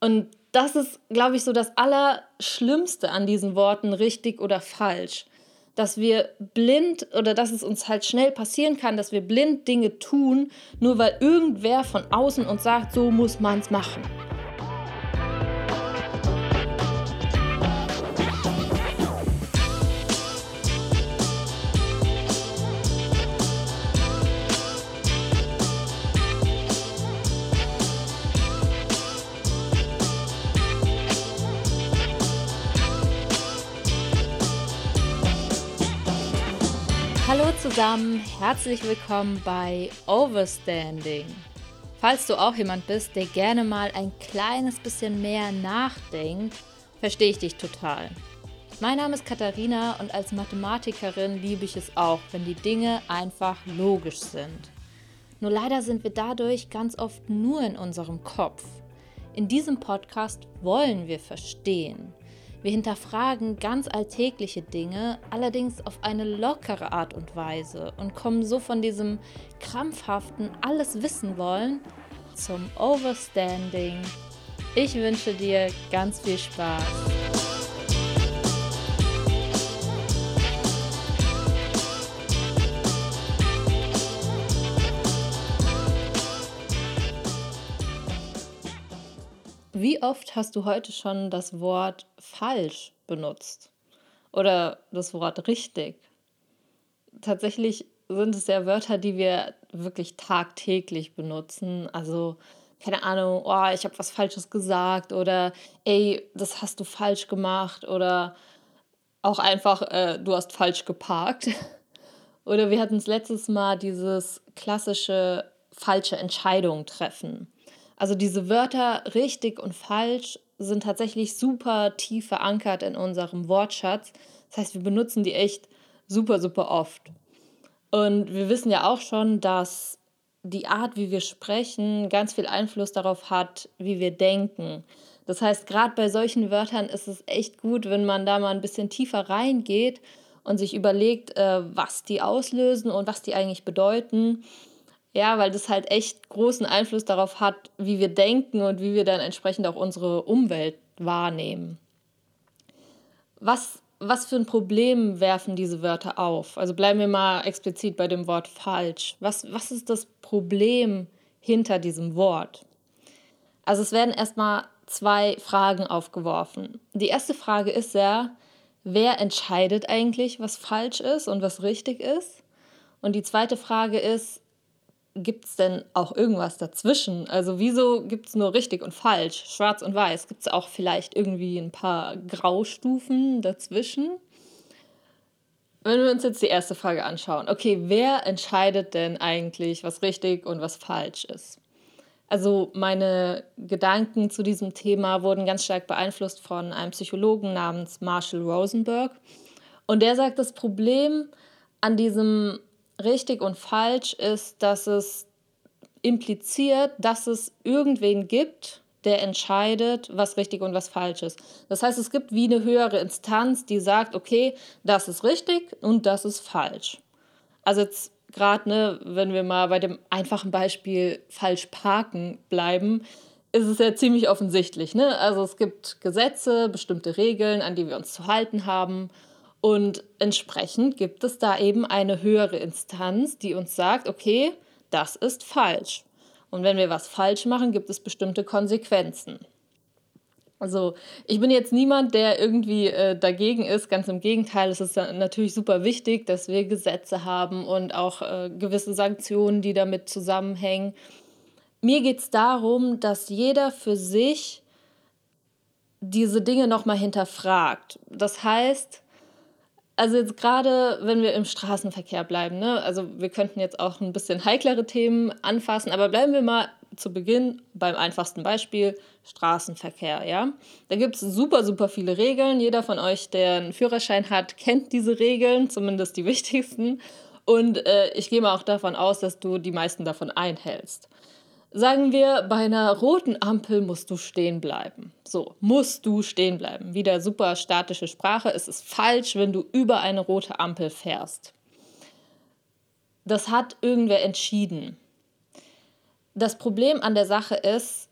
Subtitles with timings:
[0.00, 5.26] Und das ist, glaube ich, so das Allerschlimmste an diesen Worten richtig oder falsch.
[5.74, 9.98] Dass wir blind oder dass es uns halt schnell passieren kann, dass wir blind Dinge
[9.98, 14.02] tun, nur weil irgendwer von außen uns sagt, so muss man es machen.
[37.76, 41.26] Zusammen, herzlich willkommen bei Overstanding.
[42.00, 46.56] Falls du auch jemand bist, der gerne mal ein kleines bisschen mehr nachdenkt,
[47.00, 48.08] verstehe ich dich total.
[48.80, 53.58] Mein Name ist Katharina und als Mathematikerin liebe ich es auch, wenn die Dinge einfach
[53.66, 54.70] logisch sind.
[55.40, 58.64] Nur leider sind wir dadurch ganz oft nur in unserem Kopf.
[59.34, 62.14] In diesem Podcast wollen wir verstehen.
[62.66, 68.58] Wir hinterfragen ganz alltägliche Dinge, allerdings auf eine lockere Art und Weise und kommen so
[68.58, 69.20] von diesem
[69.60, 71.78] krampfhaften alles wissen wollen
[72.34, 74.02] zum Overstanding.
[74.74, 77.25] Ich wünsche dir ganz viel Spaß.
[89.78, 93.70] Wie oft hast du heute schon das Wort falsch benutzt?
[94.32, 96.00] Oder das Wort richtig?
[97.20, 101.90] Tatsächlich sind es ja Wörter, die wir wirklich tagtäglich benutzen.
[101.92, 102.38] Also,
[102.80, 105.52] keine Ahnung, oh, ich habe was Falsches gesagt oder
[105.84, 108.34] ey, das hast du falsch gemacht oder
[109.20, 111.48] auch einfach, äh, du hast falsch geparkt.
[112.46, 117.52] oder wir hatten es letztes Mal dieses klassische falsche Entscheidung treffen.
[117.96, 124.12] Also diese Wörter richtig und falsch sind tatsächlich super tief verankert in unserem Wortschatz.
[124.50, 125.68] Das heißt, wir benutzen die echt
[126.06, 127.02] super, super oft.
[127.90, 129.98] Und wir wissen ja auch schon, dass
[130.42, 134.84] die Art, wie wir sprechen, ganz viel Einfluss darauf hat, wie wir denken.
[135.24, 138.60] Das heißt, gerade bei solchen Wörtern ist es echt gut, wenn man da mal ein
[138.60, 140.00] bisschen tiefer reingeht
[140.44, 144.44] und sich überlegt, äh, was die auslösen und was die eigentlich bedeuten
[145.16, 149.04] ja, weil das halt echt großen Einfluss darauf hat, wie wir denken und wie wir
[149.04, 151.78] dann entsprechend auch unsere Umwelt wahrnehmen.
[153.40, 156.58] Was, was für ein Problem werfen diese Wörter auf?
[156.58, 159.16] Also bleiben wir mal explizit bei dem Wort falsch.
[159.20, 161.06] Was, was ist das Problem
[161.40, 162.66] hinter diesem Wort?
[163.64, 166.78] Also es werden erstmal zwei Fragen aufgeworfen.
[166.92, 168.36] Die erste Frage ist ja,
[168.84, 172.42] wer entscheidet eigentlich, was falsch ist und was richtig ist?
[173.00, 174.42] Und die zweite Frage ist,
[175.22, 177.28] gibt es denn auch irgendwas dazwischen?
[177.28, 180.28] Also wieso gibt es nur richtig und falsch, schwarz und weiß?
[180.28, 184.10] Gibt es auch vielleicht irgendwie ein paar Graustufen dazwischen?
[185.82, 190.44] Wenn wir uns jetzt die erste Frage anschauen, okay, wer entscheidet denn eigentlich, was richtig
[190.44, 191.60] und was falsch ist?
[192.28, 198.42] Also meine Gedanken zu diesem Thema wurden ganz stark beeinflusst von einem Psychologen namens Marshall
[198.42, 199.12] Rosenberg.
[199.86, 201.28] Und der sagt, das Problem
[201.80, 202.58] an diesem
[203.02, 205.26] richtig und falsch ist, dass es
[206.02, 211.38] impliziert, dass es irgendwen gibt, der entscheidet, was richtig und was falsch ist.
[211.68, 216.06] Das heißt, es gibt wie eine höhere Instanz, die sagt, okay, das ist richtig und
[216.06, 216.98] das ist falsch.
[217.62, 223.02] Also jetzt gerade, ne, wenn wir mal bei dem einfachen Beispiel falsch parken bleiben,
[223.52, 224.94] ist es ja ziemlich offensichtlich.
[224.94, 225.18] Ne?
[225.18, 229.08] Also es gibt Gesetze, bestimmte Regeln, an die wir uns zu halten haben.
[229.60, 234.52] Und entsprechend gibt es da eben eine höhere Instanz, die uns sagt, okay,
[234.90, 236.04] das ist falsch.
[236.50, 239.40] Und wenn wir was falsch machen, gibt es bestimmte Konsequenzen.
[240.58, 240.94] Also
[241.26, 243.90] ich bin jetzt niemand, der irgendwie äh, dagegen ist.
[243.90, 248.50] Ganz im Gegenteil, es ist natürlich super wichtig, dass wir Gesetze haben und auch äh,
[248.50, 250.94] gewisse Sanktionen, die damit zusammenhängen.
[251.82, 254.62] Mir geht es darum, dass jeder für sich
[256.00, 257.98] diese Dinge nochmal hinterfragt.
[258.08, 259.02] Das heißt,
[259.96, 262.82] also jetzt gerade, wenn wir im Straßenverkehr bleiben, ne?
[262.82, 267.12] also wir könnten jetzt auch ein bisschen heiklere Themen anfassen, aber bleiben wir mal zu
[267.12, 270.24] Beginn beim einfachsten Beispiel Straßenverkehr.
[270.26, 270.52] Ja?
[270.88, 272.60] Da gibt es super, super viele Regeln.
[272.60, 277.00] Jeder von euch, der einen Führerschein hat, kennt diese Regeln, zumindest die wichtigsten.
[277.44, 281.08] Und äh, ich gehe mal auch davon aus, dass du die meisten davon einhältst.
[281.72, 285.12] Sagen wir, bei einer roten Ampel musst du stehen bleiben.
[285.26, 286.94] So, musst du stehen bleiben.
[286.94, 288.52] Wieder super statische Sprache.
[288.52, 291.52] Es ist falsch, wenn du über eine rote Ampel fährst.
[293.24, 294.96] Das hat irgendwer entschieden.
[296.34, 298.08] Das Problem an der Sache ist,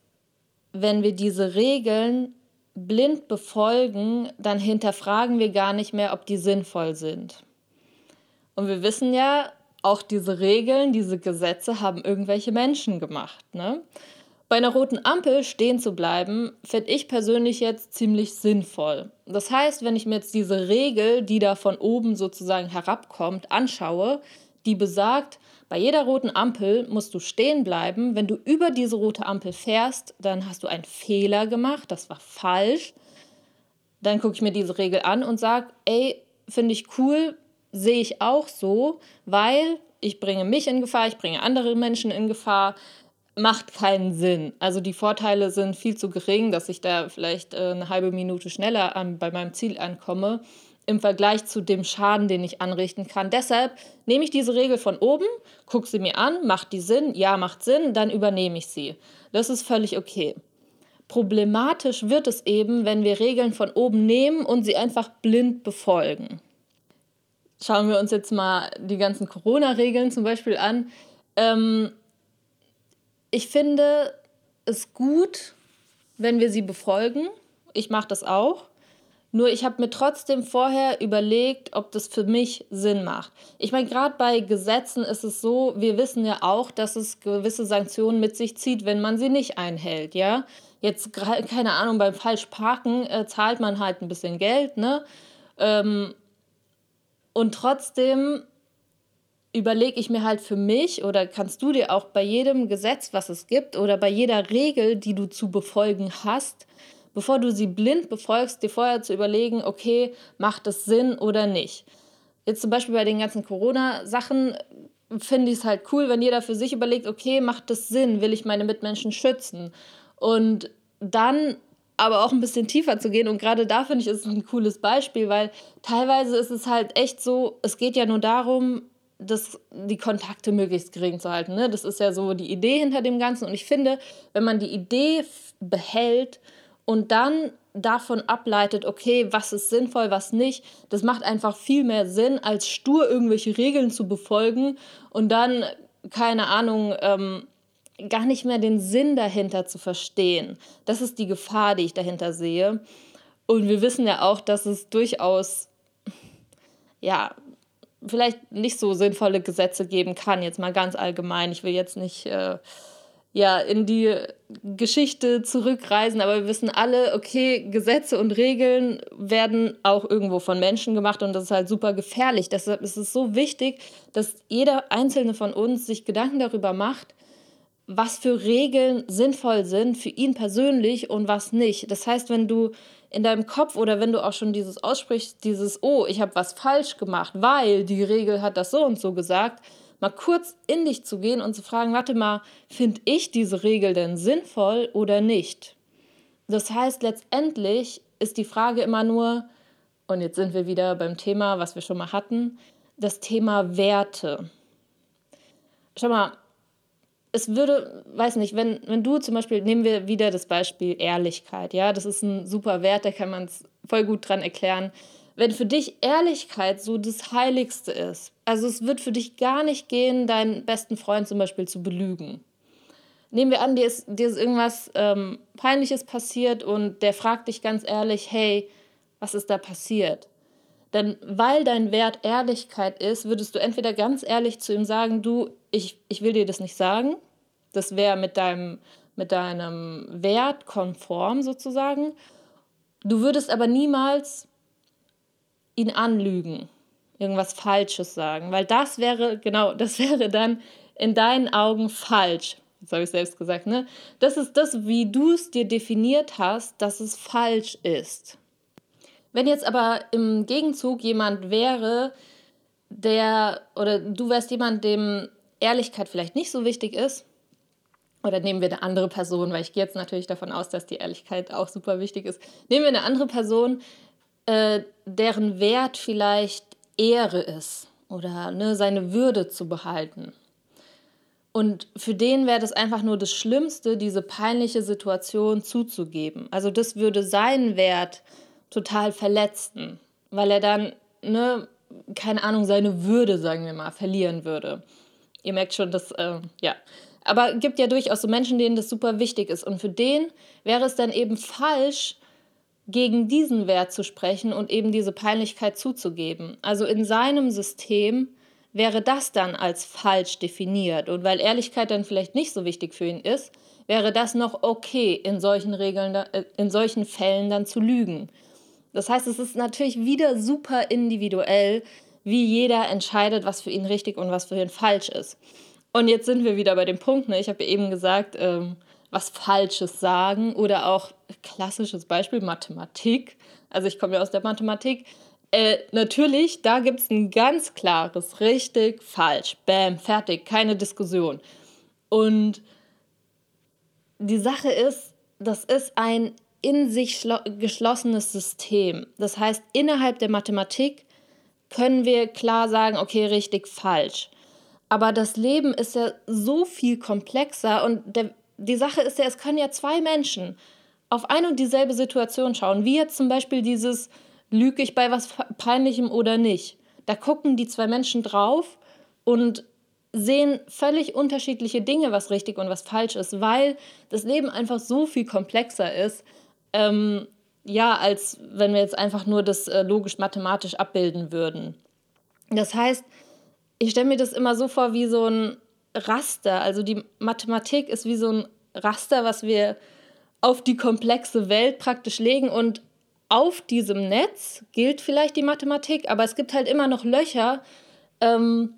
[0.72, 2.34] wenn wir diese Regeln
[2.74, 7.44] blind befolgen, dann hinterfragen wir gar nicht mehr, ob die sinnvoll sind.
[8.56, 9.52] Und wir wissen ja,
[9.84, 13.44] auch diese Regeln, diese Gesetze haben irgendwelche Menschen gemacht.
[13.52, 13.82] Ne?
[14.48, 19.10] Bei einer roten Ampel stehen zu bleiben, finde ich persönlich jetzt ziemlich sinnvoll.
[19.26, 24.20] Das heißt, wenn ich mir jetzt diese Regel, die da von oben sozusagen herabkommt, anschaue,
[24.64, 25.38] die besagt,
[25.68, 28.14] bei jeder roten Ampel musst du stehen bleiben.
[28.14, 32.20] Wenn du über diese rote Ampel fährst, dann hast du einen Fehler gemacht, das war
[32.20, 32.94] falsch.
[34.00, 37.36] Dann gucke ich mir diese Regel an und sage, ey, finde ich cool,
[37.74, 42.28] sehe ich auch so, weil ich bringe mich in Gefahr, ich bringe andere Menschen in
[42.28, 42.76] Gefahr,
[43.36, 44.52] macht keinen Sinn.
[44.60, 48.48] Also die Vorteile sind viel zu gering, dass ich da vielleicht äh, eine halbe Minute
[48.48, 50.40] schneller an, bei meinem Ziel ankomme
[50.86, 53.30] im Vergleich zu dem Schaden, den ich anrichten kann.
[53.30, 53.72] Deshalb
[54.04, 55.24] nehme ich diese Regel von oben,
[55.64, 57.14] gucke sie mir an, macht die Sinn?
[57.14, 58.94] Ja, macht Sinn, dann übernehme ich sie.
[59.32, 60.34] Das ist völlig okay.
[61.08, 66.40] Problematisch wird es eben, wenn wir Regeln von oben nehmen und sie einfach blind befolgen
[67.62, 70.90] schauen wir uns jetzt mal die ganzen Corona-Regeln zum Beispiel an.
[71.36, 71.92] Ähm,
[73.30, 74.14] ich finde
[74.64, 75.54] es gut,
[76.18, 77.28] wenn wir sie befolgen.
[77.72, 78.66] Ich mache das auch.
[79.32, 83.32] Nur ich habe mir trotzdem vorher überlegt, ob das für mich Sinn macht.
[83.58, 87.66] Ich meine, gerade bei Gesetzen ist es so, wir wissen ja auch, dass es gewisse
[87.66, 90.46] Sanktionen mit sich zieht, wenn man sie nicht einhält, ja.
[90.80, 95.04] Jetzt, keine Ahnung, beim Falschparken äh, zahlt man halt ein bisschen Geld, ne?
[95.58, 96.14] Ähm,
[97.34, 98.44] und trotzdem
[99.54, 103.28] überlege ich mir halt für mich oder kannst du dir auch bei jedem Gesetz, was
[103.28, 106.66] es gibt oder bei jeder Regel, die du zu befolgen hast,
[107.12, 111.84] bevor du sie blind befolgst, dir vorher zu überlegen, okay, macht es Sinn oder nicht.
[112.46, 114.56] Jetzt zum Beispiel bei den ganzen Corona-Sachen
[115.18, 118.32] finde ich es halt cool, wenn jeder für sich überlegt, okay, macht es Sinn, will
[118.32, 119.72] ich meine Mitmenschen schützen?
[120.16, 121.56] Und dann
[121.96, 123.28] aber auch ein bisschen tiefer zu gehen.
[123.28, 125.50] Und gerade da finde ich, ist es ein cooles Beispiel, weil
[125.82, 128.82] teilweise ist es halt echt so, es geht ja nur darum,
[129.18, 131.54] das, die Kontakte möglichst gering zu halten.
[131.54, 131.70] Ne?
[131.70, 133.46] Das ist ja so die Idee hinter dem Ganzen.
[133.46, 133.98] Und ich finde,
[134.32, 135.24] wenn man die Idee
[135.60, 136.40] behält
[136.84, 142.06] und dann davon ableitet, okay, was ist sinnvoll, was nicht, das macht einfach viel mehr
[142.06, 144.78] Sinn, als stur irgendwelche Regeln zu befolgen
[145.10, 145.64] und dann,
[146.10, 147.48] keine Ahnung, ähm,
[148.08, 150.58] gar nicht mehr den Sinn dahinter zu verstehen.
[150.84, 152.80] Das ist die Gefahr, die ich dahinter sehe.
[153.46, 155.68] Und wir wissen ja auch, dass es durchaus,
[157.00, 157.34] ja,
[158.06, 161.52] vielleicht nicht so sinnvolle Gesetze geben kann, jetzt mal ganz allgemein.
[161.52, 162.58] Ich will jetzt nicht äh,
[163.34, 164.14] ja, in die
[164.62, 170.94] Geschichte zurückreisen, aber wir wissen alle, okay, Gesetze und Regeln werden auch irgendwo von Menschen
[170.94, 172.48] gemacht und das ist halt super gefährlich.
[172.48, 173.80] Deshalb ist es so wichtig,
[174.12, 177.14] dass jeder einzelne von uns sich Gedanken darüber macht,
[177.86, 181.90] was für Regeln sinnvoll sind für ihn persönlich und was nicht.
[181.90, 182.70] Das heißt, wenn du
[183.10, 186.54] in deinem Kopf oder wenn du auch schon dieses aussprichst, dieses, oh, ich habe was
[186.54, 189.62] falsch gemacht, weil die Regel hat das so und so gesagt,
[190.00, 193.92] mal kurz in dich zu gehen und zu fragen, warte mal, finde ich diese Regel
[193.92, 195.76] denn sinnvoll oder nicht?
[196.48, 199.44] Das heißt, letztendlich ist die Frage immer nur,
[200.06, 202.58] und jetzt sind wir wieder beim Thema, was wir schon mal hatten,
[202.96, 204.50] das Thema Werte.
[205.96, 206.32] Schau mal,
[207.34, 211.74] es würde, weiß nicht, wenn, wenn du zum Beispiel, nehmen wir wieder das Beispiel Ehrlichkeit,
[211.74, 214.92] ja, das ist ein super Wert, da kann man es voll gut dran erklären.
[215.34, 219.88] Wenn für dich Ehrlichkeit so das Heiligste ist, also es wird für dich gar nicht
[219.88, 222.44] gehen, deinen besten Freund zum Beispiel zu belügen.
[223.32, 227.62] Nehmen wir an, dir ist, dir ist irgendwas ähm, Peinliches passiert und der fragt dich
[227.62, 228.70] ganz ehrlich, hey,
[229.18, 230.28] was ist da passiert?
[230.92, 235.50] Denn weil dein Wert Ehrlichkeit ist, würdest du entweder ganz ehrlich zu ihm sagen, du,
[235.74, 237.16] ich, ich will dir das nicht sagen.
[237.72, 238.78] Das wäre mit deinem,
[239.16, 242.12] mit deinem Wert konform sozusagen.
[243.02, 244.48] Du würdest aber niemals
[245.74, 246.68] ihn anlügen,
[247.18, 250.60] irgendwas Falsches sagen, weil das wäre, genau, das wäre dann
[250.94, 252.56] in deinen Augen falsch.
[252.80, 253.86] Das habe ich selbst gesagt, ne?
[254.18, 258.38] Das ist das, wie du es dir definiert hast, dass es falsch ist.
[259.32, 262.12] Wenn jetzt aber im Gegenzug jemand wäre,
[262.90, 265.28] der, oder du wärst jemand, dem
[265.64, 267.24] Ehrlichkeit vielleicht nicht so wichtig ist,
[268.22, 270.96] oder nehmen wir eine andere Person, weil ich gehe jetzt natürlich davon aus, dass die
[270.96, 272.40] Ehrlichkeit auch super wichtig ist.
[272.70, 273.82] Nehmen wir eine andere Person,
[274.46, 276.64] äh, deren Wert vielleicht
[276.96, 280.32] Ehre ist oder ne, seine Würde zu behalten.
[281.52, 286.48] Und für den wäre das einfach nur das Schlimmste, diese peinliche Situation zuzugeben.
[286.50, 288.22] Also das würde seinen Wert
[288.70, 291.68] total verletzen, weil er dann, ne,
[292.16, 294.82] keine Ahnung, seine Würde, sagen wir mal, verlieren würde.
[295.44, 296.74] Ihr merkt schon, dass, äh, ja.
[297.24, 299.64] Aber gibt ja durchaus so Menschen, denen das super wichtig ist.
[299.64, 300.26] Und für den
[300.64, 302.16] wäre es dann eben falsch,
[302.86, 306.58] gegen diesen Wert zu sprechen und eben diese Peinlichkeit zuzugeben.
[306.60, 308.28] Also in seinem System
[308.72, 311.08] wäre das dann als falsch definiert.
[311.08, 313.52] Und weil Ehrlichkeit dann vielleicht nicht so wichtig für ihn ist,
[313.86, 318.28] wäre das noch okay, in solchen Regeln, äh, in solchen Fällen dann zu lügen.
[318.92, 321.82] Das heißt, es ist natürlich wieder super individuell,
[322.24, 325.38] wie jeder entscheidet, was für ihn richtig und was für ihn falsch ist.
[325.92, 327.38] Und jetzt sind wir wieder bei dem Punkt, ne?
[327.38, 328.76] ich habe eben gesagt, ähm,
[329.10, 331.12] was Falsches sagen oder auch
[331.42, 333.36] klassisches Beispiel Mathematik.
[333.70, 335.06] Also ich komme ja aus der Mathematik.
[335.52, 341.40] Äh, natürlich, da gibt es ein ganz klares richtig, falsch, bam, fertig, keine Diskussion.
[342.08, 342.60] Und
[344.18, 347.24] die Sache ist, das ist ein in sich
[347.58, 349.06] geschlossenes System.
[349.18, 351.04] Das heißt, innerhalb der Mathematik
[351.74, 354.30] können wir klar sagen, okay, richtig, falsch.
[354.88, 359.38] Aber das Leben ist ja so viel komplexer und der, die Sache ist ja, es
[359.38, 360.56] können ja zwei Menschen
[361.10, 364.08] auf eine und dieselbe Situation schauen, wie jetzt zum Beispiel dieses,
[364.50, 365.28] lüge ich bei was
[365.58, 366.78] Peinlichem oder nicht.
[367.06, 368.78] Da gucken die zwei Menschen drauf
[369.24, 369.64] und
[370.12, 373.76] sehen völlig unterschiedliche Dinge, was richtig und was falsch ist, weil
[374.10, 376.24] das Leben einfach so viel komplexer ist,
[376.72, 377.26] ähm,
[377.64, 381.74] ja, als wenn wir jetzt einfach nur das äh, logisch-mathematisch abbilden würden.
[382.50, 383.04] Das heißt,
[383.78, 385.56] ich stelle mir das immer so vor wie so ein
[385.94, 386.60] Raster.
[386.60, 389.76] Also die Mathematik ist wie so ein Raster, was wir
[390.40, 392.82] auf die komplexe Welt praktisch legen und
[393.30, 397.62] auf diesem Netz gilt vielleicht die Mathematik, aber es gibt halt immer noch Löcher,
[398.20, 398.74] ähm,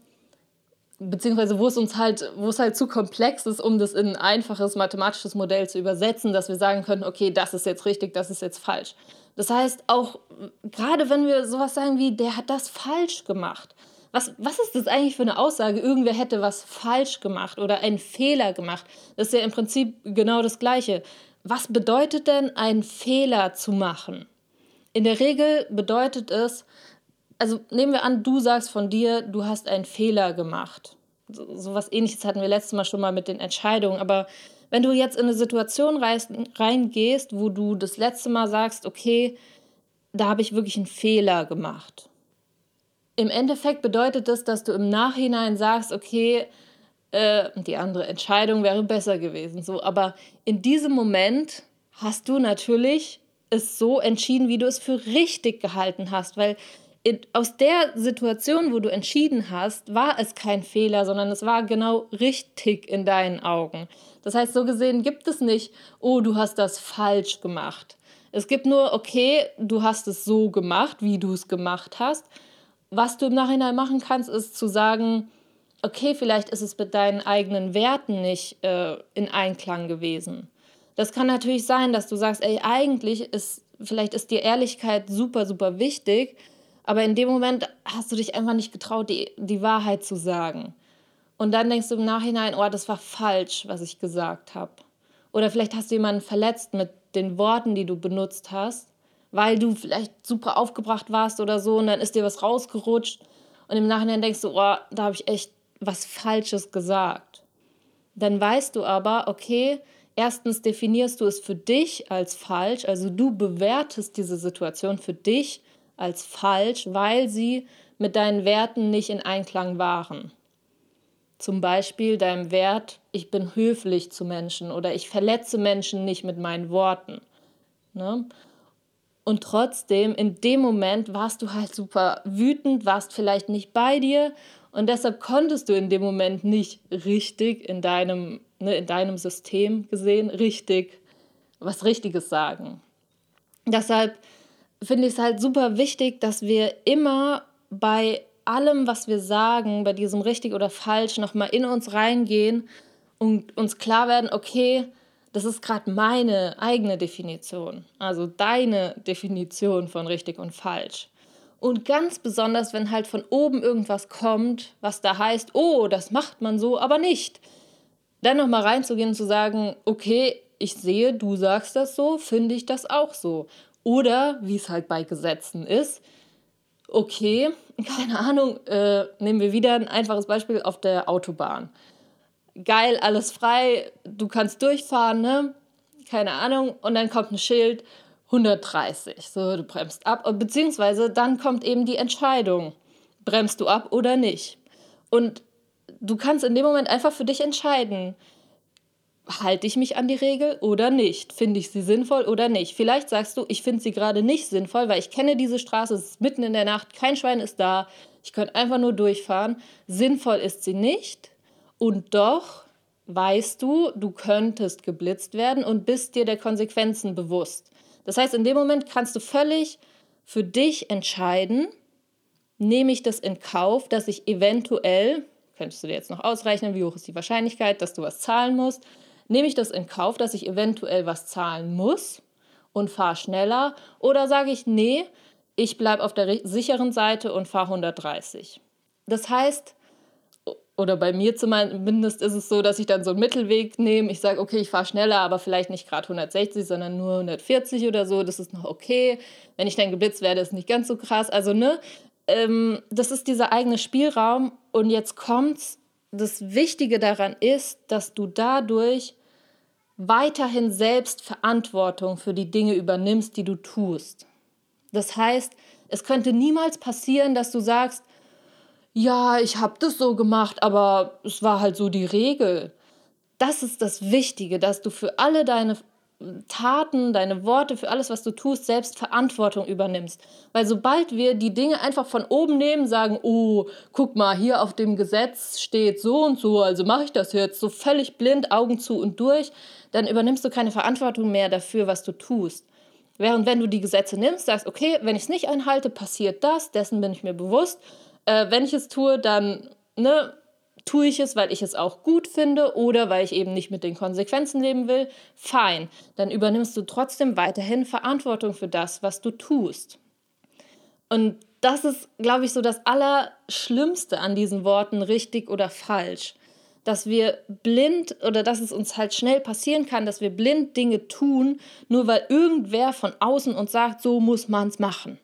[0.98, 4.16] beziehungsweise wo es uns halt, wo es halt zu komplex ist, um das in ein
[4.16, 8.30] einfaches mathematisches Modell zu übersetzen, dass wir sagen können, okay, das ist jetzt richtig, das
[8.30, 8.94] ist jetzt falsch.
[9.36, 10.18] Das heißt, auch
[10.64, 13.74] gerade wenn wir sowas sagen wie, der hat das falsch gemacht.
[14.12, 15.78] Was, was ist das eigentlich für eine Aussage?
[15.78, 18.86] Irgendwer hätte was falsch gemacht oder einen Fehler gemacht.
[19.16, 21.02] Das ist ja im Prinzip genau das Gleiche.
[21.44, 24.26] Was bedeutet denn, einen Fehler zu machen?
[24.94, 26.64] In der Regel bedeutet es,
[27.38, 30.96] also nehmen wir an, du sagst von dir, du hast einen Fehler gemacht.
[31.28, 34.00] So, so was ähnliches hatten wir letztes Mal schon mal mit den Entscheidungen.
[34.00, 34.26] Aber
[34.70, 39.36] wenn du jetzt in eine Situation reingehst, wo du das letzte Mal sagst, okay,
[40.12, 42.08] da habe ich wirklich einen Fehler gemacht.
[43.16, 46.46] Im Endeffekt bedeutet das, dass du im Nachhinein sagst, okay,
[47.12, 49.62] äh, die andere Entscheidung wäre besser gewesen.
[49.62, 50.14] So, aber
[50.44, 51.62] in diesem Moment
[51.92, 56.56] hast du natürlich es so entschieden, wie du es für richtig gehalten hast, weil
[57.32, 62.06] aus der Situation, wo du entschieden hast, war es kein Fehler, sondern es war genau
[62.12, 63.88] richtig in deinen Augen.
[64.22, 67.96] Das heißt, so gesehen gibt es nicht, oh, du hast das falsch gemacht.
[68.32, 72.26] Es gibt nur, okay, du hast es so gemacht, wie du es gemacht hast.
[72.90, 75.28] Was du im Nachhinein machen kannst, ist zu sagen,
[75.82, 80.48] okay, vielleicht ist es mit deinen eigenen Werten nicht äh, in Einklang gewesen.
[80.96, 85.46] Das kann natürlich sein, dass du sagst, ey, eigentlich ist, vielleicht ist dir Ehrlichkeit super,
[85.46, 86.36] super wichtig,
[86.86, 90.72] aber in dem Moment hast du dich einfach nicht getraut, die, die Wahrheit zu sagen.
[91.36, 94.72] Und dann denkst du im Nachhinein, oh, das war falsch, was ich gesagt habe.
[95.32, 98.88] Oder vielleicht hast du jemanden verletzt mit den Worten, die du benutzt hast,
[99.32, 103.20] weil du vielleicht super aufgebracht warst oder so und dann ist dir was rausgerutscht
[103.68, 105.50] und im Nachhinein denkst du, oh, da habe ich echt
[105.80, 107.42] was Falsches gesagt.
[108.14, 109.80] Dann weißt du aber, okay,
[110.14, 115.62] erstens definierst du es für dich als falsch, also du bewertest diese Situation für dich
[115.96, 117.66] als falsch, weil sie
[117.98, 120.32] mit deinen Werten nicht in Einklang waren.
[121.38, 126.38] Zum Beispiel deinem Wert, ich bin höflich zu Menschen oder ich verletze Menschen nicht mit
[126.38, 127.20] meinen Worten.
[127.92, 128.24] Ne?
[129.24, 134.32] Und trotzdem, in dem Moment warst du halt super wütend, warst vielleicht nicht bei dir
[134.72, 139.88] und deshalb konntest du in dem Moment nicht richtig in deinem, ne, in deinem System
[139.88, 141.00] gesehen, richtig
[141.58, 142.80] was Richtiges sagen.
[143.66, 144.16] Deshalb
[144.82, 149.92] finde ich es halt super wichtig, dass wir immer bei allem, was wir sagen, bei
[149.92, 152.68] diesem richtig oder falsch, nochmal in uns reingehen
[153.18, 154.86] und uns klar werden, okay,
[155.32, 161.08] das ist gerade meine eigene Definition, also deine Definition von richtig und falsch.
[161.58, 166.40] Und ganz besonders, wenn halt von oben irgendwas kommt, was da heißt, oh, das macht
[166.40, 167.40] man so, aber nicht.
[168.22, 172.66] Dann nochmal reinzugehen und zu sagen, okay, ich sehe, du sagst das so, finde ich
[172.66, 173.46] das auch so.
[173.86, 176.02] Oder, wie es halt bei Gesetzen ist,
[176.88, 177.50] okay,
[177.96, 181.70] keine Ahnung, äh, nehmen wir wieder ein einfaches Beispiel auf der Autobahn.
[182.64, 185.54] Geil, alles frei, du kannst durchfahren, ne?
[186.10, 186.74] Keine Ahnung.
[186.82, 187.84] Und dann kommt ein Schild
[188.26, 189.30] 130.
[189.30, 190.28] So, du bremst ab.
[190.36, 192.72] Beziehungsweise dann kommt eben die Entscheidung.
[193.24, 194.58] Bremst du ab oder nicht?
[195.10, 195.42] Und
[196.00, 198.16] du kannst in dem Moment einfach für dich entscheiden.
[199.28, 201.32] Halte ich mich an die Regel oder nicht?
[201.32, 202.76] Finde ich sie sinnvoll oder nicht?
[202.76, 206.10] Vielleicht sagst du, ich finde sie gerade nicht sinnvoll, weil ich kenne diese Straße, es
[206.10, 207.88] ist mitten in der Nacht, kein Schwein ist da,
[208.22, 209.56] ich könnte einfach nur durchfahren.
[209.86, 211.30] Sinnvoll ist sie nicht
[211.78, 212.64] und doch
[213.06, 217.70] weißt du, du könntest geblitzt werden und bist dir der Konsequenzen bewusst.
[218.04, 219.78] Das heißt, in dem Moment kannst du völlig
[220.24, 221.68] für dich entscheiden,
[222.58, 225.24] nehme ich das in Kauf, dass ich eventuell,
[225.56, 228.56] könntest du dir jetzt noch ausrechnen, wie hoch ist die Wahrscheinlichkeit, dass du was zahlen
[228.56, 228.84] musst,
[229.28, 232.22] nehme ich das in Kauf, dass ich eventuell was zahlen muss
[232.72, 235.04] und fahre schneller oder sage ich, nee,
[235.56, 238.60] ich bleibe auf der sicheren Seite und fahre 130.
[239.06, 239.74] Das heißt,
[240.76, 244.12] oder bei mir zumindest ist es so, dass ich dann so einen Mittelweg nehme.
[244.12, 248.04] Ich sage, okay, ich fahre schneller, aber vielleicht nicht gerade 160, sondern nur 140 oder
[248.04, 248.22] so.
[248.22, 249.18] Das ist noch okay.
[249.56, 251.30] Wenn ich dann geblitzt werde, ist nicht ganz so krass.
[251.30, 251.80] Also, ne,
[252.26, 254.52] ähm, das ist dieser eigene Spielraum.
[254.70, 255.78] Und jetzt kommt's.
[256.10, 259.14] Das Wichtige daran ist, dass du dadurch
[259.96, 264.26] weiterhin selbst Verantwortung für die Dinge übernimmst, die du tust.
[264.92, 265.52] Das heißt,
[265.88, 268.02] es könnte niemals passieren, dass du sagst,
[268.92, 272.72] ja, ich habe das so gemacht, aber es war halt so die Regel.
[273.38, 275.76] Das ist das Wichtige, dass du für alle deine
[276.48, 280.20] Taten, deine Worte, für alles, was du tust, selbst Verantwortung übernimmst.
[280.52, 284.72] Weil sobald wir die Dinge einfach von oben nehmen, sagen, oh, guck mal, hier auf
[284.72, 288.78] dem Gesetz steht so und so, also mache ich das jetzt so völlig blind, Augen
[288.78, 289.52] zu und durch,
[289.92, 292.66] dann übernimmst du keine Verantwortung mehr dafür, was du tust.
[293.18, 296.70] Während wenn du die Gesetze nimmst, sagst, okay, wenn ich es nicht einhalte, passiert das,
[296.70, 297.80] dessen bin ich mir bewusst
[298.26, 300.34] äh, wenn ich es tue, dann ne,
[300.86, 303.84] tue ich es, weil ich es auch gut finde oder weil ich eben nicht mit
[303.84, 305.08] den Konsequenzen leben will.
[305.34, 309.98] Fein, dann übernimmst du trotzdem weiterhin Verantwortung für das, was du tust.
[311.10, 316.34] Und das ist, glaube ich, so das Allerschlimmste an diesen Worten richtig oder falsch.
[316.84, 321.08] Dass wir blind oder dass es uns halt schnell passieren kann, dass wir blind Dinge
[321.08, 325.18] tun, nur weil irgendwer von außen uns sagt, so muss man es machen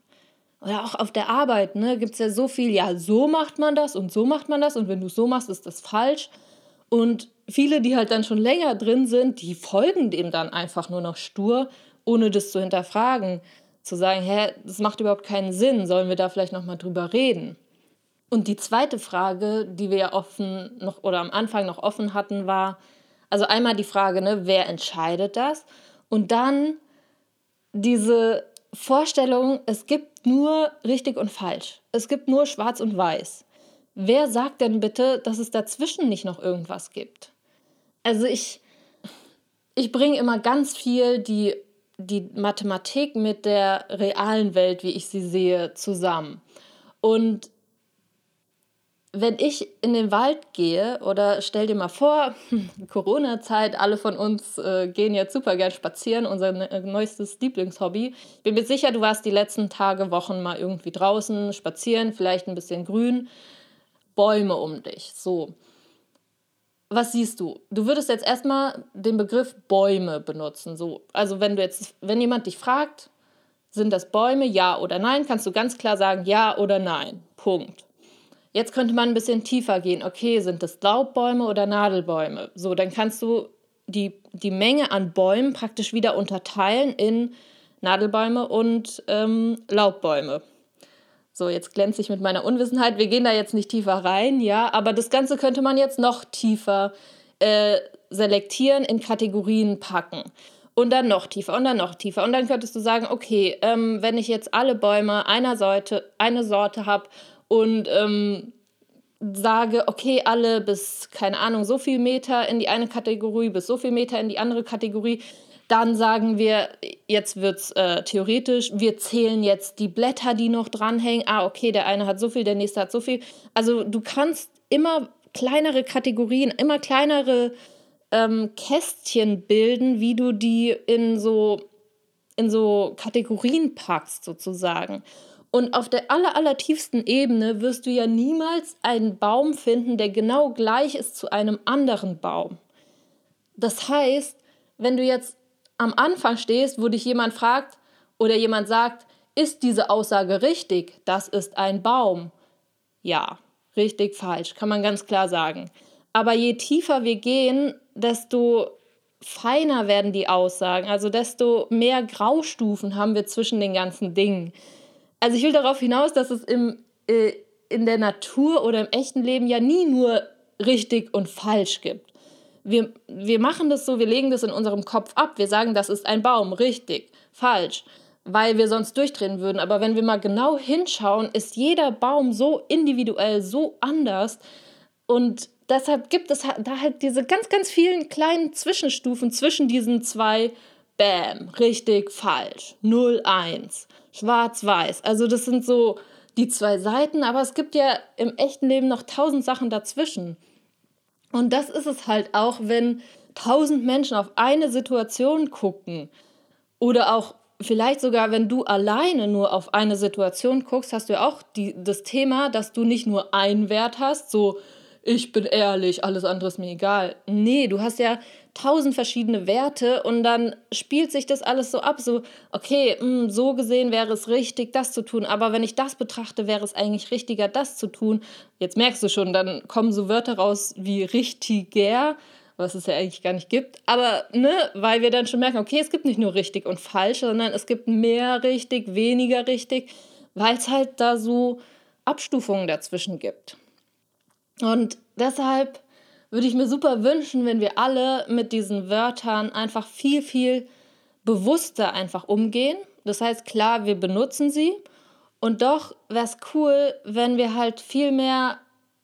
[0.62, 3.74] oder auch auf der Arbeit, ne, gibt es ja so viel, ja, so macht man
[3.74, 6.30] das und so macht man das und wenn du so machst, ist das falsch.
[6.88, 11.00] Und viele, die halt dann schon länger drin sind, die folgen dem dann einfach nur
[11.00, 11.68] noch stur,
[12.04, 13.40] ohne das zu hinterfragen.
[13.82, 17.56] Zu sagen, hä, das macht überhaupt keinen Sinn, sollen wir da vielleicht nochmal drüber reden?
[18.30, 22.46] Und die zweite Frage, die wir ja offen noch oder am Anfang noch offen hatten,
[22.46, 22.78] war,
[23.30, 25.64] also einmal die Frage, ne, wer entscheidet das?
[26.08, 26.74] Und dann
[27.72, 28.44] diese
[28.74, 31.80] Vorstellung, es gibt nur richtig und falsch.
[31.92, 33.44] Es gibt nur schwarz und weiß.
[33.94, 37.32] Wer sagt denn bitte, dass es dazwischen nicht noch irgendwas gibt?
[38.02, 38.60] Also ich,
[39.74, 41.54] ich bringe immer ganz viel die,
[41.98, 46.40] die Mathematik mit der realen Welt, wie ich sie sehe, zusammen.
[47.02, 47.50] Und
[49.14, 52.34] wenn ich in den Wald gehe oder stell dir mal vor,
[52.88, 58.14] Corona-Zeit, alle von uns äh, gehen jetzt super gern spazieren, unser ne, neuestes Lieblingshobby.
[58.36, 62.48] Ich bin mir sicher, du warst die letzten Tage, Wochen mal irgendwie draußen spazieren, vielleicht
[62.48, 63.28] ein bisschen grün,
[64.14, 65.12] Bäume um dich.
[65.14, 65.54] So.
[66.88, 67.60] Was siehst du?
[67.70, 70.76] Du würdest jetzt erstmal den Begriff Bäume benutzen.
[70.76, 71.02] So.
[71.12, 73.10] Also wenn du jetzt, wenn jemand dich fragt,
[73.70, 77.22] sind das Bäume, ja oder nein, kannst du ganz klar sagen, ja oder nein.
[77.36, 77.84] Punkt.
[78.52, 80.02] Jetzt könnte man ein bisschen tiefer gehen.
[80.02, 82.50] Okay, sind das Laubbäume oder Nadelbäume?
[82.54, 83.48] So, dann kannst du
[83.86, 87.34] die, die Menge an Bäumen praktisch wieder unterteilen in
[87.80, 90.42] Nadelbäume und ähm, Laubbäume.
[91.32, 92.98] So, jetzt glänze ich mit meiner Unwissenheit.
[92.98, 96.24] Wir gehen da jetzt nicht tiefer rein, ja, aber das Ganze könnte man jetzt noch
[96.26, 96.92] tiefer
[97.38, 97.78] äh,
[98.10, 100.22] selektieren, in Kategorien packen.
[100.74, 102.24] Und dann noch tiefer und dann noch tiefer.
[102.24, 106.44] Und dann könntest du sagen, okay, ähm, wenn ich jetzt alle Bäume einer Sorte, eine
[106.44, 107.08] Sorte habe
[107.52, 108.54] und ähm,
[109.20, 113.76] sage, okay, alle bis, keine Ahnung, so viel Meter in die eine Kategorie, bis so
[113.76, 115.20] viel Meter in die andere Kategorie,
[115.68, 116.70] dann sagen wir,
[117.08, 121.24] jetzt wird es äh, theoretisch, wir zählen jetzt die Blätter, die noch dranhängen.
[121.26, 123.20] Ah, okay, der eine hat so viel, der nächste hat so viel.
[123.52, 127.52] Also du kannst immer kleinere Kategorien, immer kleinere
[128.12, 131.60] ähm, Kästchen bilden, wie du die in so,
[132.36, 135.02] in so Kategorien packst, sozusagen.
[135.52, 140.08] Und auf der aller, aller tiefsten Ebene wirst du ja niemals einen Baum finden, der
[140.08, 142.56] genau gleich ist zu einem anderen Baum.
[143.54, 144.38] Das heißt,
[144.78, 145.36] wenn du jetzt
[145.76, 147.76] am Anfang stehst, wo dich jemand fragt
[148.18, 151.00] oder jemand sagt, ist diese Aussage richtig?
[151.04, 152.30] Das ist ein Baum.
[153.02, 153.38] Ja,
[153.76, 155.70] richtig, falsch, kann man ganz klar sagen.
[156.14, 158.70] Aber je tiefer wir gehen, desto
[159.20, 164.54] feiner werden die Aussagen, also desto mehr Graustufen haben wir zwischen den ganzen Dingen.
[165.22, 167.32] Also ich will darauf hinaus, dass es im, äh,
[167.68, 170.20] in der Natur oder im echten Leben ja nie nur
[170.58, 172.12] richtig und falsch gibt.
[172.64, 175.34] wir, wir machen das so, wir legen das in unserem Kopf ab.
[175.36, 177.84] Wir sagen, das ist ein Baum, richtig, falsch,
[178.24, 179.60] weil wir sonst durchdrehen würden.
[179.60, 184.40] Aber wenn wir mal genau hinschauen, ist jeder Baum so individuell, so anders.
[185.06, 190.50] Und deshalb gibt es da halt diese ganz, ganz vielen kleinen Zwischenstufen zwischen diesen zwei
[191.02, 195.02] Bam, richtig, falsch, 0, 1, schwarz, weiß.
[195.02, 195.98] Also das sind so
[196.36, 200.36] die zwei Seiten, aber es gibt ja im echten Leben noch tausend Sachen dazwischen.
[201.32, 203.02] Und das ist es halt auch, wenn
[203.34, 206.08] tausend Menschen auf eine Situation gucken
[206.78, 211.26] oder auch vielleicht sogar, wenn du alleine nur auf eine Situation guckst, hast du ja
[211.26, 214.60] auch die, das Thema, dass du nicht nur einen Wert hast, so
[215.02, 217.16] ich bin ehrlich, alles andere ist mir egal.
[217.26, 218.20] Nee, du hast ja
[218.54, 223.30] tausend verschiedene Werte und dann spielt sich das alles so ab, so, okay, mh, hm,
[223.30, 226.74] so gesehen wäre es richtig, das zu tun, aber wenn ich das betrachte, wäre es
[226.74, 228.22] eigentlich richtiger, das zu tun.
[228.58, 232.16] Jetzt merkst du schon, dann kommen so Wörter raus wie richtiger,
[232.58, 235.80] was es ja eigentlich gar nicht gibt, aber ne, weil wir dann schon merken, okay,
[235.80, 239.90] es gibt nicht nur richtig und falsch, sondern es gibt mehr richtig, weniger richtig,
[240.34, 241.60] weil es halt da so
[242.04, 243.56] Abstufungen dazwischen gibt.
[244.60, 245.81] Und deshalb
[246.32, 250.66] würde ich mir super wünschen, wenn wir alle mit diesen Wörtern einfach viel, viel
[251.24, 252.78] bewusster einfach umgehen.
[253.04, 254.72] Das heißt, klar, wir benutzen sie.
[255.40, 258.58] Und doch wäre es cool, wenn wir halt viel mehr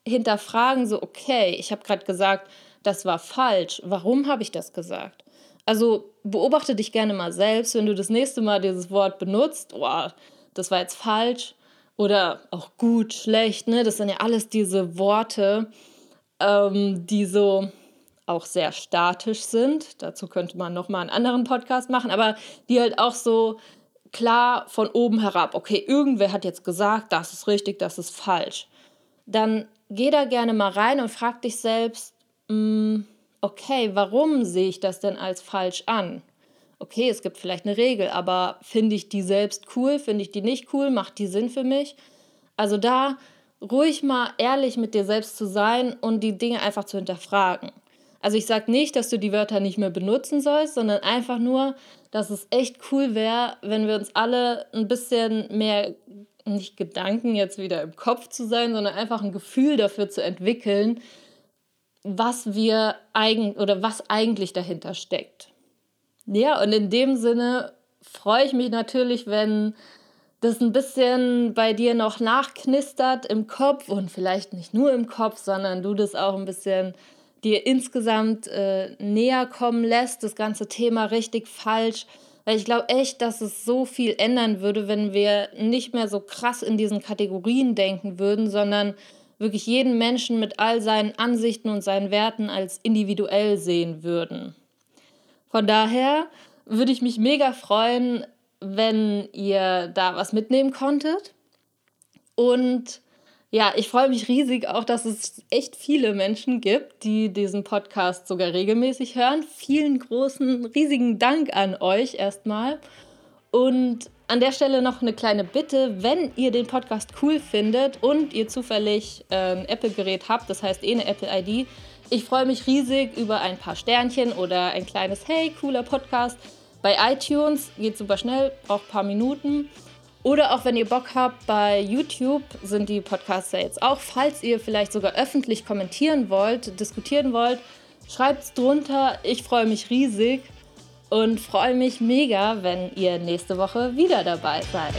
[0.07, 2.49] hinterfragen, so, okay, ich habe gerade gesagt,
[2.83, 3.83] das war falsch.
[3.85, 5.23] Warum habe ich das gesagt?
[5.67, 10.07] Also beobachte dich gerne mal selbst, wenn du das nächste Mal dieses Wort benutzt, oh,
[10.55, 11.55] das war jetzt falsch
[11.99, 13.85] oder auch gut, schlecht, ne?
[13.85, 15.71] Das sind ja alles diese Worte,
[16.40, 17.68] ähm, die so
[18.27, 20.03] auch sehr statisch sind.
[20.03, 22.37] Dazu könnte man nochmal einen anderen Podcast machen, aber
[22.68, 23.59] die halt auch so
[24.12, 28.68] klar von oben herab, okay, irgendwer hat jetzt gesagt, das ist richtig, das ist falsch.
[29.27, 32.14] Dann geh da gerne mal rein und frag dich selbst,
[32.48, 33.07] mh, hm,
[33.40, 36.22] okay, warum sehe ich das denn als falsch an?
[36.81, 40.42] Okay, es gibt vielleicht eine Regel, aber finde ich die selbst cool, finde ich die
[40.42, 41.96] nicht cool, macht die Sinn für mich?
[42.57, 43.18] Also da
[43.61, 47.73] ruhig mal ehrlich mit dir selbst zu sein und die Dinge einfach zu hinterfragen.
[48.21, 51.77] Also ich sage nicht, dass du die Wörter nicht mehr benutzen sollst, sondern einfach nur,
[52.11, 55.94] dass es echt cool wäre, wenn wir uns alle ein bisschen mehr,
[56.44, 61.01] nicht Gedanken jetzt wieder im Kopf zu sein, sondern einfach ein Gefühl dafür zu entwickeln,
[62.03, 65.51] was wir eigen oder was eigentlich dahinter steckt.
[66.27, 69.75] Ja, und in dem Sinne freue ich mich natürlich, wenn
[70.40, 75.38] das ein bisschen bei dir noch nachknistert im Kopf und vielleicht nicht nur im Kopf,
[75.38, 76.94] sondern du das auch ein bisschen
[77.44, 82.07] dir insgesamt äh, näher kommen lässt, das ganze Thema richtig falsch.
[82.44, 86.20] Weil ich glaube echt, dass es so viel ändern würde, wenn wir nicht mehr so
[86.20, 88.94] krass in diesen Kategorien denken würden, sondern
[89.38, 94.55] wirklich jeden Menschen mit all seinen Ansichten und seinen Werten als individuell sehen würden.
[95.51, 96.27] Von daher
[96.64, 98.24] würde ich mich mega freuen,
[98.61, 101.35] wenn ihr da was mitnehmen konntet.
[102.35, 103.01] Und
[103.51, 108.29] ja, ich freue mich riesig auch, dass es echt viele Menschen gibt, die diesen Podcast
[108.29, 109.42] sogar regelmäßig hören.
[109.42, 112.79] Vielen großen, riesigen Dank an euch erstmal.
[113.51, 118.35] Und an der Stelle noch eine kleine Bitte, wenn ihr den Podcast cool findet und
[118.35, 121.66] ihr zufällig ein Apple-Gerät habt, das heißt eh eine Apple-ID,
[122.11, 126.38] ich freue mich riesig über ein paar Sternchen oder ein kleines Hey, cooler Podcast
[126.83, 129.69] bei iTunes geht super schnell, braucht ein paar Minuten.
[130.23, 133.99] Oder auch wenn ihr Bock habt, bei YouTube sind die Podcasts ja jetzt auch.
[133.99, 137.59] Falls ihr vielleicht sogar öffentlich kommentieren wollt, diskutieren wollt,
[138.09, 139.19] schreibt es drunter.
[139.23, 140.43] Ich freue mich riesig
[141.09, 144.95] und freue mich mega, wenn ihr nächste Woche wieder dabei seid.